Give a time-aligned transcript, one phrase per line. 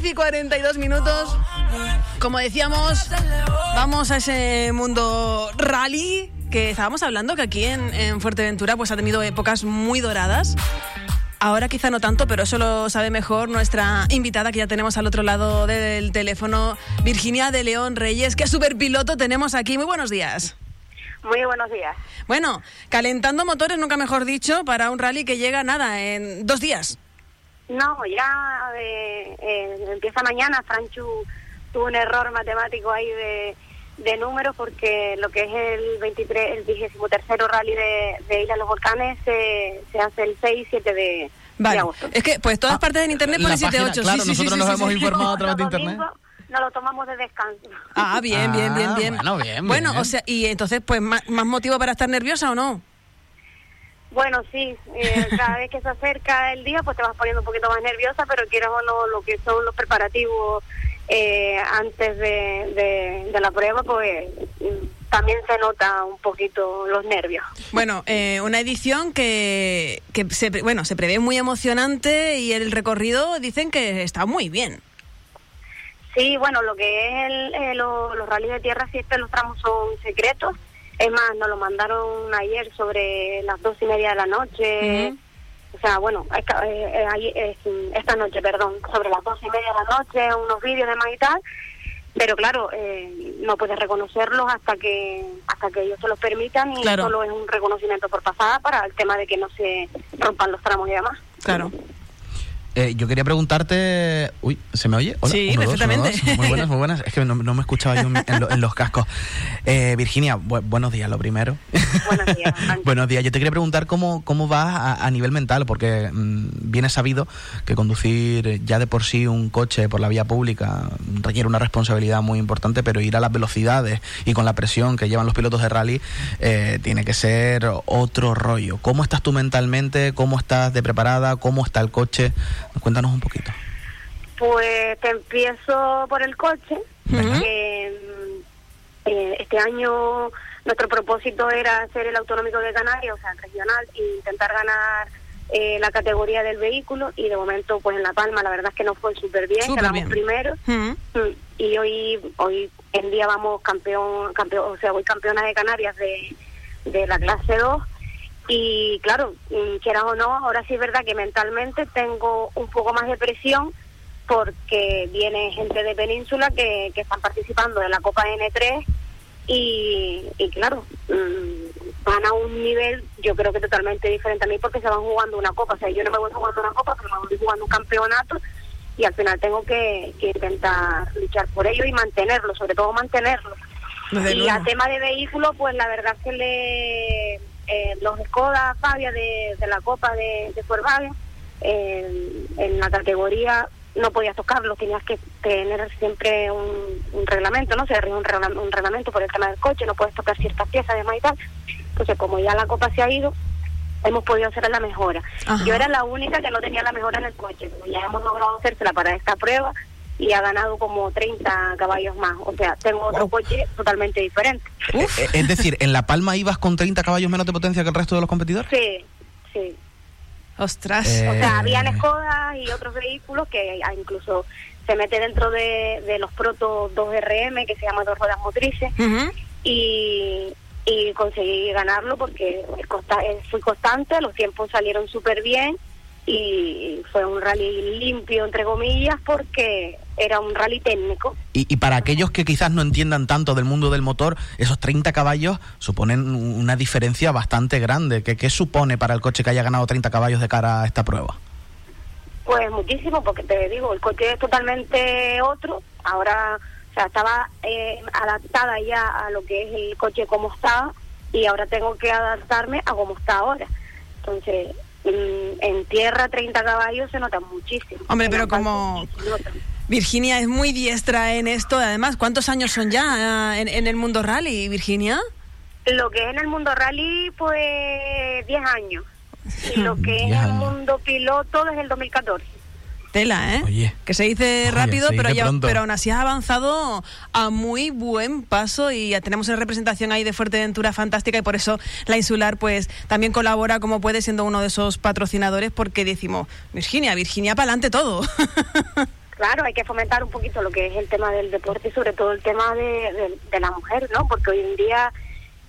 [0.00, 1.36] 10 y 42 minutos.
[2.20, 3.10] Como decíamos,
[3.74, 8.96] vamos a ese mundo rally que estábamos hablando, que aquí en, en Fuerteventura pues ha
[8.96, 10.56] tenido épocas muy doradas.
[11.40, 15.06] Ahora quizá no tanto, pero eso lo sabe mejor nuestra invitada que ya tenemos al
[15.06, 18.36] otro lado del teléfono, Virginia de León Reyes.
[18.36, 19.78] ¿Qué superpiloto tenemos aquí?
[19.78, 20.56] Muy buenos días.
[21.24, 21.96] Muy buenos días.
[22.28, 26.98] Bueno, calentando motores, nunca mejor dicho, para un rally que llega nada en dos días.
[27.68, 30.62] No, ya eh, eh, empieza mañana.
[30.66, 31.24] Franchu
[31.72, 33.56] tuvo un error matemático ahí de,
[33.98, 35.50] de números porque lo que es
[35.80, 36.92] el 23, el 23
[37.50, 41.30] rally de, de Isla de los Volcanes se, se hace el 6 y 7 de,
[41.58, 41.74] Vale.
[41.74, 42.08] de agosto.
[42.12, 44.02] Es que pues todas Ah, partes en internet la pone 7 página, 8.
[44.02, 44.94] claro, sí, nosotros sí, nos sí, hemos sí.
[44.94, 45.96] informado a través de internet.
[45.98, 47.70] domingos Nos lo tomamos de descanso.
[47.94, 49.14] Ah, bien, bien, bien, Ah, bien.
[49.16, 50.00] bueno, bien, Bueno, bien.
[50.00, 52.80] o sea, y entonces pues más, más motivo para estar nerviosa o no?
[54.10, 57.46] Bueno, sí, eh, cada vez que se acerca el día, pues te vas poniendo un
[57.46, 60.64] poquito más nerviosa, pero quieras o no, lo que son los preparativos
[61.08, 64.26] eh, antes de, de, de la prueba, pues
[65.10, 67.42] también se nota un poquito los nervios.
[67.72, 73.38] Bueno, eh, una edición que, que se, bueno, se prevé muy emocionante y el recorrido
[73.40, 74.82] dicen que está muy bien.
[76.14, 79.58] Sí, bueno, lo que es el, eh, lo- los rallies de tierra, siempre los tramos
[79.60, 80.56] son secretos.
[80.98, 85.14] Es más, nos lo mandaron ayer sobre las dos y media de la noche.
[85.74, 89.68] O sea, bueno, esta, eh, eh, eh, esta noche, perdón, sobre las dos y media
[89.68, 91.40] de la noche, unos vídeos de más y tal.
[92.14, 96.82] Pero claro, eh, no puedes reconocerlos hasta que hasta que ellos te los permitan y
[96.82, 97.04] Claro.
[97.04, 100.60] solo es un reconocimiento por pasada para el tema de que no se rompan los
[100.62, 101.16] tramos y demás.
[101.44, 101.70] Claro.
[102.74, 104.30] Eh, yo quería preguntarte.
[104.40, 105.16] Uy, ¿se me oye?
[105.20, 106.20] Hola, Sí, uno, dos, uno, perfectamente.
[106.26, 106.36] dos.
[106.38, 107.02] Muy buenas, muy buenas.
[107.04, 109.04] Es que no, no me escuchaba yo en, lo- en los cascos.
[109.64, 111.56] Eh, Virginia, bu- buenos días, lo primero.
[112.06, 113.24] Buenos días, buenos días.
[113.24, 116.92] Yo te quería preguntar cómo, cómo vas a, a nivel mental, porque mm, bien es
[116.92, 117.26] sabido
[117.64, 120.84] que conducir ya de por sí un coche por la vía pública
[121.22, 125.08] requiere una responsabilidad muy importante, pero ir a las velocidades y con la presión que
[125.08, 126.00] llevan los pilotos de rally
[126.38, 128.78] eh, tiene que ser otro rollo.
[128.82, 130.12] ¿Cómo estás tú mentalmente?
[130.12, 131.34] ¿Cómo estás de preparada?
[131.36, 132.32] ¿Cómo está el coche?
[132.80, 133.50] Cuéntanos un poquito.
[134.38, 136.78] Pues te empiezo por el coche.
[139.04, 140.30] Eh, este año
[140.64, 145.08] nuestro propósito era hacer el autonómico de Canarias, o sea, el regional, e intentar ganar
[145.50, 147.12] eh, la categoría del vehículo.
[147.16, 149.74] Y de momento, pues en La Palma, la verdad es que nos fue súper bien,
[149.74, 150.08] quedamos bien.
[150.10, 150.54] primero.
[150.66, 150.92] Mm.
[151.56, 156.36] Y hoy hoy en día vamos campeón, campeón o sea, voy campeona de Canarias de,
[156.84, 157.82] de la clase 2
[158.48, 162.94] y claro, mm, quieras o no, ahora sí es verdad que mentalmente tengo un poco
[162.94, 163.72] más de presión
[164.26, 168.84] porque viene gente de Península que, que están participando de la Copa N3
[169.46, 174.58] y, y claro, mm, van a un nivel yo creo que totalmente diferente a mí
[174.58, 176.96] porque se van jugando una copa, o sea, yo no me voy jugando una copa,
[176.96, 178.36] pero me voy jugando un campeonato
[178.96, 183.54] y al final tengo que, que intentar luchar por ello y mantenerlo, sobre todo mantenerlo.
[184.10, 184.52] Desde y luego.
[184.52, 189.56] a tema de vehículos, pues la verdad es que le, eh, los Skoda Fabia de,
[189.58, 191.12] de la Copa de, de Volkswagen,
[191.60, 197.86] eh, en la categoría no podías tocarlos, tenías que tener siempre un, un reglamento, ¿no?
[197.86, 201.16] Se un, un reglamento por el tema del coche, no puedes tocar ciertas piezas de
[201.16, 201.36] y tal.
[201.90, 203.34] Entonces, como ya la Copa se ha ido,
[204.04, 205.22] hemos podido hacer la mejora.
[205.46, 205.64] Ajá.
[205.64, 208.22] Yo era la única que no tenía la mejora en el coche, pero ya hemos
[208.22, 209.74] logrado hacérsela para esta prueba
[210.18, 212.34] y ha ganado como 30 caballos más.
[212.44, 213.30] O sea, tengo otro Wow.
[213.30, 214.64] coche totalmente diferente.
[214.94, 215.18] Uf.
[215.18, 217.88] Eh, eh, es decir, ¿en La Palma ibas con 30 caballos menos de potencia que
[217.90, 218.68] el resto de los competidores?
[218.70, 219.04] Sí,
[219.52, 219.76] sí.
[220.58, 221.06] Ostras.
[221.08, 224.44] Eh, O sea, habían Skoda y otros vehículos que incluso
[224.86, 228.90] se mete dentro de, de los Proto 2RM, que se llama dos ruedas motrices,
[229.62, 230.48] y,
[230.84, 232.64] y conseguí ganarlo porque
[233.50, 235.76] fui constante, los tiempos salieron súper bien
[236.26, 241.36] y fue un rally limpio, entre comillas, porque era un rally técnico.
[241.52, 245.12] Y, y para aquellos que quizás no entiendan tanto del mundo del motor, esos 30
[245.12, 248.22] caballos suponen una diferencia bastante grande.
[248.22, 251.04] ¿Qué, qué supone para el coche que haya ganado 30 caballos de cara a esta
[251.04, 251.36] prueba?
[252.44, 255.82] Pues muchísimo, porque te digo, el coche es totalmente otro.
[256.04, 256.58] Ahora,
[256.90, 260.92] o sea, estaba eh, adaptada ya a lo que es el coche como estaba
[261.32, 263.66] y ahora tengo que adaptarme a como está ahora.
[264.20, 264.68] Entonces,
[265.04, 268.00] mm, en tierra 30 caballos se nota muchísimo.
[268.08, 269.50] Hombre, pero como- nota.
[269.88, 271.78] Virginia es muy diestra en esto.
[271.78, 275.18] Además, ¿cuántos años son ya eh, en, en el mundo rally, Virginia?
[275.86, 279.04] Lo que es en el mundo rally, pues 10 años.
[279.74, 282.44] Y lo que es en 10 el mundo piloto desde el 2014.
[283.12, 283.62] Tela, ¿eh?
[283.64, 283.94] Oye.
[284.04, 287.02] Que se dice Oye, rápido, se pero, dice ya, pero aún así has avanzado
[287.32, 291.56] a muy buen paso y ya tenemos una representación ahí de Fuerteventura fantástica y por
[291.56, 296.48] eso la Insular pues también colabora como puede siendo uno de esos patrocinadores porque decimos,
[296.74, 298.20] Virginia, Virginia para adelante todo.
[299.38, 302.12] claro, hay que fomentar un poquito lo que es el tema del deporte y sobre
[302.12, 304.26] todo el tema de, de, la mujer, ¿no?
[304.28, 305.12] Porque hoy en día,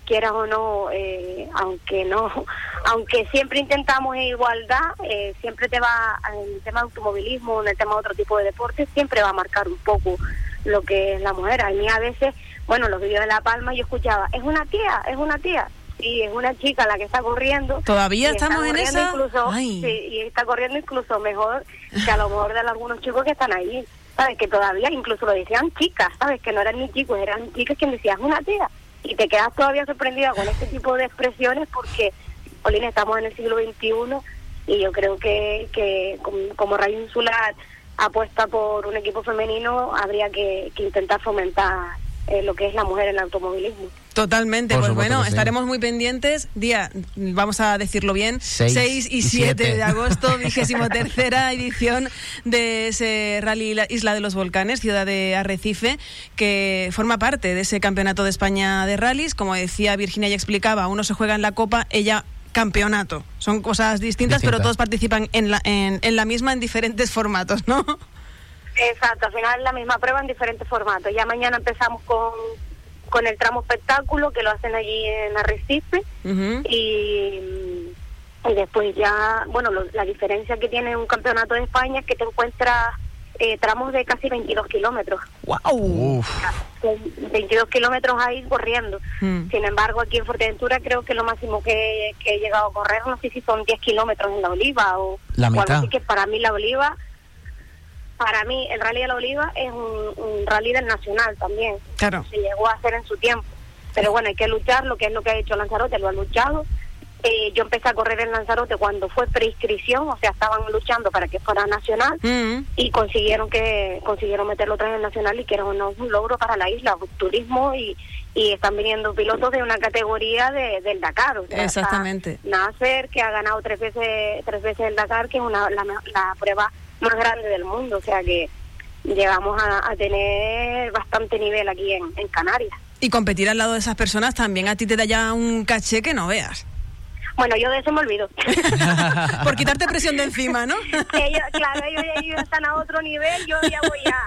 [0.06, 2.46] quieras o no, eh, aunque no,
[2.86, 7.78] aunque siempre intentamos igualdad, eh, siempre te va, en el tema de automovilismo, en el
[7.78, 10.18] tema de otro tipo de deporte, siempre va a marcar un poco
[10.66, 11.62] lo que es la mujer.
[11.62, 12.34] A mí a veces,
[12.66, 15.70] bueno, los vídeos de La Palma yo escuchaba, es una tía, es una tía.
[16.00, 17.82] Sí, es una chica la que está corriendo.
[17.86, 19.10] ¿Todavía estamos en esa?
[19.10, 21.66] Incluso, sí, y está corriendo incluso mejor
[22.06, 23.86] que a lo mejor de algunos chicos que están ahí.
[24.16, 24.38] ¿Sabes?
[24.38, 26.42] Que todavía incluso lo decían chicas, ¿sabes?
[26.42, 28.70] Que no eran ni chicos, eran chicas que decían una tía.
[29.04, 32.12] Y te quedas todavía sorprendida con este tipo de expresiones porque,
[32.64, 34.18] Olin, estamos en el siglo XXI
[34.68, 36.20] y yo creo que, que
[36.56, 37.56] como, Radio Insular
[37.98, 41.96] apuesta por un equipo femenino, habría que, que intentar fomentar
[42.28, 43.88] eh, lo que es la mujer en el automovilismo.
[44.20, 46.50] Totalmente, pues bueno, estaremos muy pendientes.
[46.54, 52.10] Día, vamos a decirlo bien, 6, y 7 de agosto, vigésimo tercera edición
[52.44, 55.98] de ese Rally Isla de los Volcanes, ciudad de Arrecife,
[56.36, 59.36] que forma parte de ese campeonato de España de rallies.
[59.36, 63.24] Como decía Virginia y explicaba, uno se juega en la Copa, ella campeonato.
[63.38, 67.70] Son cosas distintas, pero todos participan en la, en, en la misma en diferentes formatos,
[67.70, 67.86] ¿no?
[68.76, 71.14] Exacto, al final es la misma prueba en diferentes formatos.
[71.16, 72.32] Ya mañana empezamos con,
[73.10, 76.04] con el tramo espectáculo que lo hacen allí en Arrecife
[76.70, 77.90] y,
[78.50, 82.24] y después ya, bueno, la diferencia que tiene un campeonato de España es que te
[82.24, 82.96] encuentras
[83.42, 85.22] eh, tramos de casi 22 kilómetros.
[85.44, 86.22] ¡Wow!
[87.32, 89.00] 22 kilómetros ahí corriendo.
[89.22, 89.50] Mm.
[89.50, 93.18] Sin embargo, aquí en Fuerteventura creo que lo máximo que, he llegado a correr, no
[93.18, 95.78] sé si son 10 kilómetros en la Oliva o, la mitad.
[95.78, 96.98] así que para mí la Oliva
[98.20, 101.78] para mí el Rally de la Oliva es un, rally del nacional también.
[101.96, 102.26] Claro.
[102.30, 103.46] Se llegó a hacer en su tiempo.
[103.96, 106.12] Pero bueno, hay que luchar, lo que es lo que ha hecho Lanzarote, lo ha
[106.12, 106.66] luchado.
[107.24, 111.28] Eh, yo empecé a correr en Lanzarote cuando fue preinscripción, o sea, estaban luchando para
[111.28, 112.66] que fuera nacional mm.
[112.76, 116.56] y consiguieron que consiguieron meterlo otra vez en nacional y que era un, logro para
[116.56, 117.98] la isla, turismo y,
[118.34, 121.42] y están viniendo pilotos de una categoría de, del Dakar.
[121.50, 122.40] Exactamente.
[122.44, 126.36] Nasser, que ha ganado tres veces tres veces el Dakar, que es una, la, la
[126.40, 128.50] prueba más grande del mundo, o sea que
[129.04, 132.72] llegamos a, tener bastante nivel aquí en, Canarias.
[133.00, 136.02] Y competir al lado de esas personas también a ti te da ya un caché
[136.02, 136.66] que no veas.
[137.40, 138.28] Bueno, yo de eso me olvido.
[139.44, 140.76] Por quitarte presión de encima, ¿no?
[141.14, 141.82] ellos, claro,
[142.18, 144.26] ellos, están a otro nivel, yo ya voy a...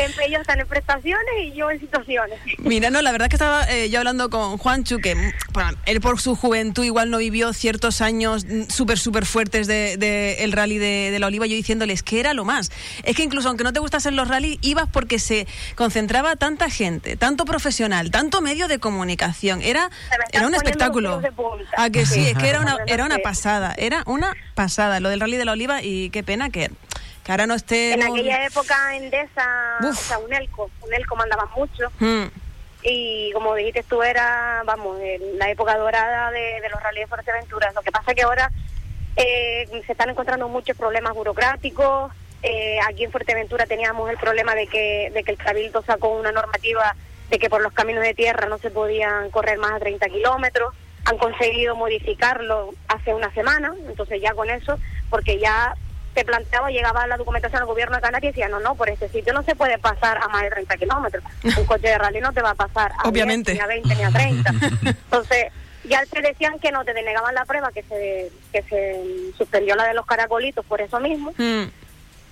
[0.24, 2.38] ellos están en prestaciones y yo en situaciones.
[2.58, 5.14] Mira, no, la verdad es que estaba eh, yo hablando con Juanchu, que
[5.84, 10.52] él por su juventud igual no vivió ciertos años súper, súper fuertes del de, el
[10.52, 12.70] rally de, la Oliva, yo diciéndoles que era lo más.
[13.04, 17.16] Es que incluso aunque no te gustasen los rally, ibas porque se concentraba tanta gente,
[17.16, 19.60] tanto profesional, tanto medio de comunicación.
[19.60, 19.90] Era,
[20.32, 21.20] era un espectáculo.
[21.76, 25.20] Ah, que sí, es que era una, era una pasada, era una pasada lo del
[25.20, 26.70] Rally de la Oliva y qué pena que,
[27.24, 27.92] que ahora no esté...
[27.94, 31.90] En aquella época Endesa, o sea, Unelco, Unelco mandaba mucho.
[31.98, 32.26] Mm.
[32.82, 34.98] Y como dijiste tú, era, vamos,
[35.36, 37.72] la época dorada de, los rallies de Fuerteventura.
[37.72, 38.50] Lo que pasa es que ahora
[39.16, 42.10] eh, se están encontrando muchos problemas burocráticos.
[42.42, 46.32] Eh, aquí en Fuerteventura teníamos el problema de que, de que el Cabildo sacó una
[46.32, 46.96] normativa
[47.28, 50.74] de que por los caminos de tierra no se podían correr más de 30 kilómetros
[51.10, 54.78] han conseguido modificarlo hace una semana, entonces ya con eso,
[55.10, 55.74] porque ya
[56.14, 59.08] se planteaba, llegaba la documentación al gobierno de Canarias y decía, no, no, por este
[59.08, 61.24] sitio no se puede pasar a más de 30 kilómetros.
[61.56, 63.54] Un coche de rally no te va a pasar a, Obviamente.
[63.54, 64.50] ni a 20 ni a 30.
[64.84, 65.46] Entonces,
[65.84, 69.86] ya te decían que no te denegaban la prueba, que se, que se suspendió la
[69.86, 71.32] de los caracolitos por eso mismo.
[71.36, 71.64] Mm.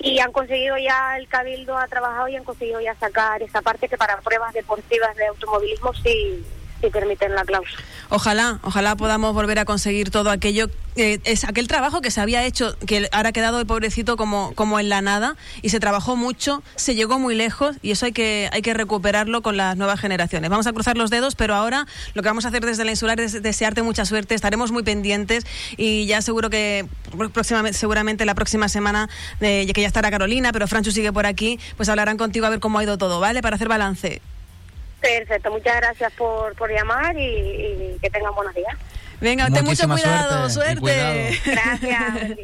[0.00, 3.88] Y han conseguido ya, el Cabildo ha trabajado y han conseguido ya sacar esa parte
[3.88, 6.44] que para pruebas deportivas de automovilismo sí
[6.80, 7.82] si permiten la cláusula.
[8.10, 12.44] Ojalá, ojalá podamos volver a conseguir todo aquello, eh, es aquel trabajo que se había
[12.44, 16.16] hecho, que ahora ha quedado el pobrecito como, como en la nada, y se trabajó
[16.16, 20.00] mucho, se llegó muy lejos, y eso hay que, hay que recuperarlo con las nuevas
[20.00, 20.48] generaciones.
[20.50, 23.20] Vamos a cruzar los dedos, pero ahora lo que vamos a hacer desde la insular
[23.20, 25.44] es desearte mucha suerte, estaremos muy pendientes,
[25.76, 26.86] y ya seguro que
[27.32, 29.08] próximamente, seguramente la próxima semana,
[29.40, 32.60] eh, que ya estará Carolina, pero Franchu sigue por aquí, pues hablarán contigo a ver
[32.60, 33.42] cómo ha ido todo, ¿vale?
[33.42, 34.22] Para hacer balance.
[35.00, 38.74] Perfecto, muchas gracias por, por llamar y, que tengan buenos días.
[39.20, 41.40] Venga, ten mucho cuidado, suerte.
[41.44, 42.36] Gracias,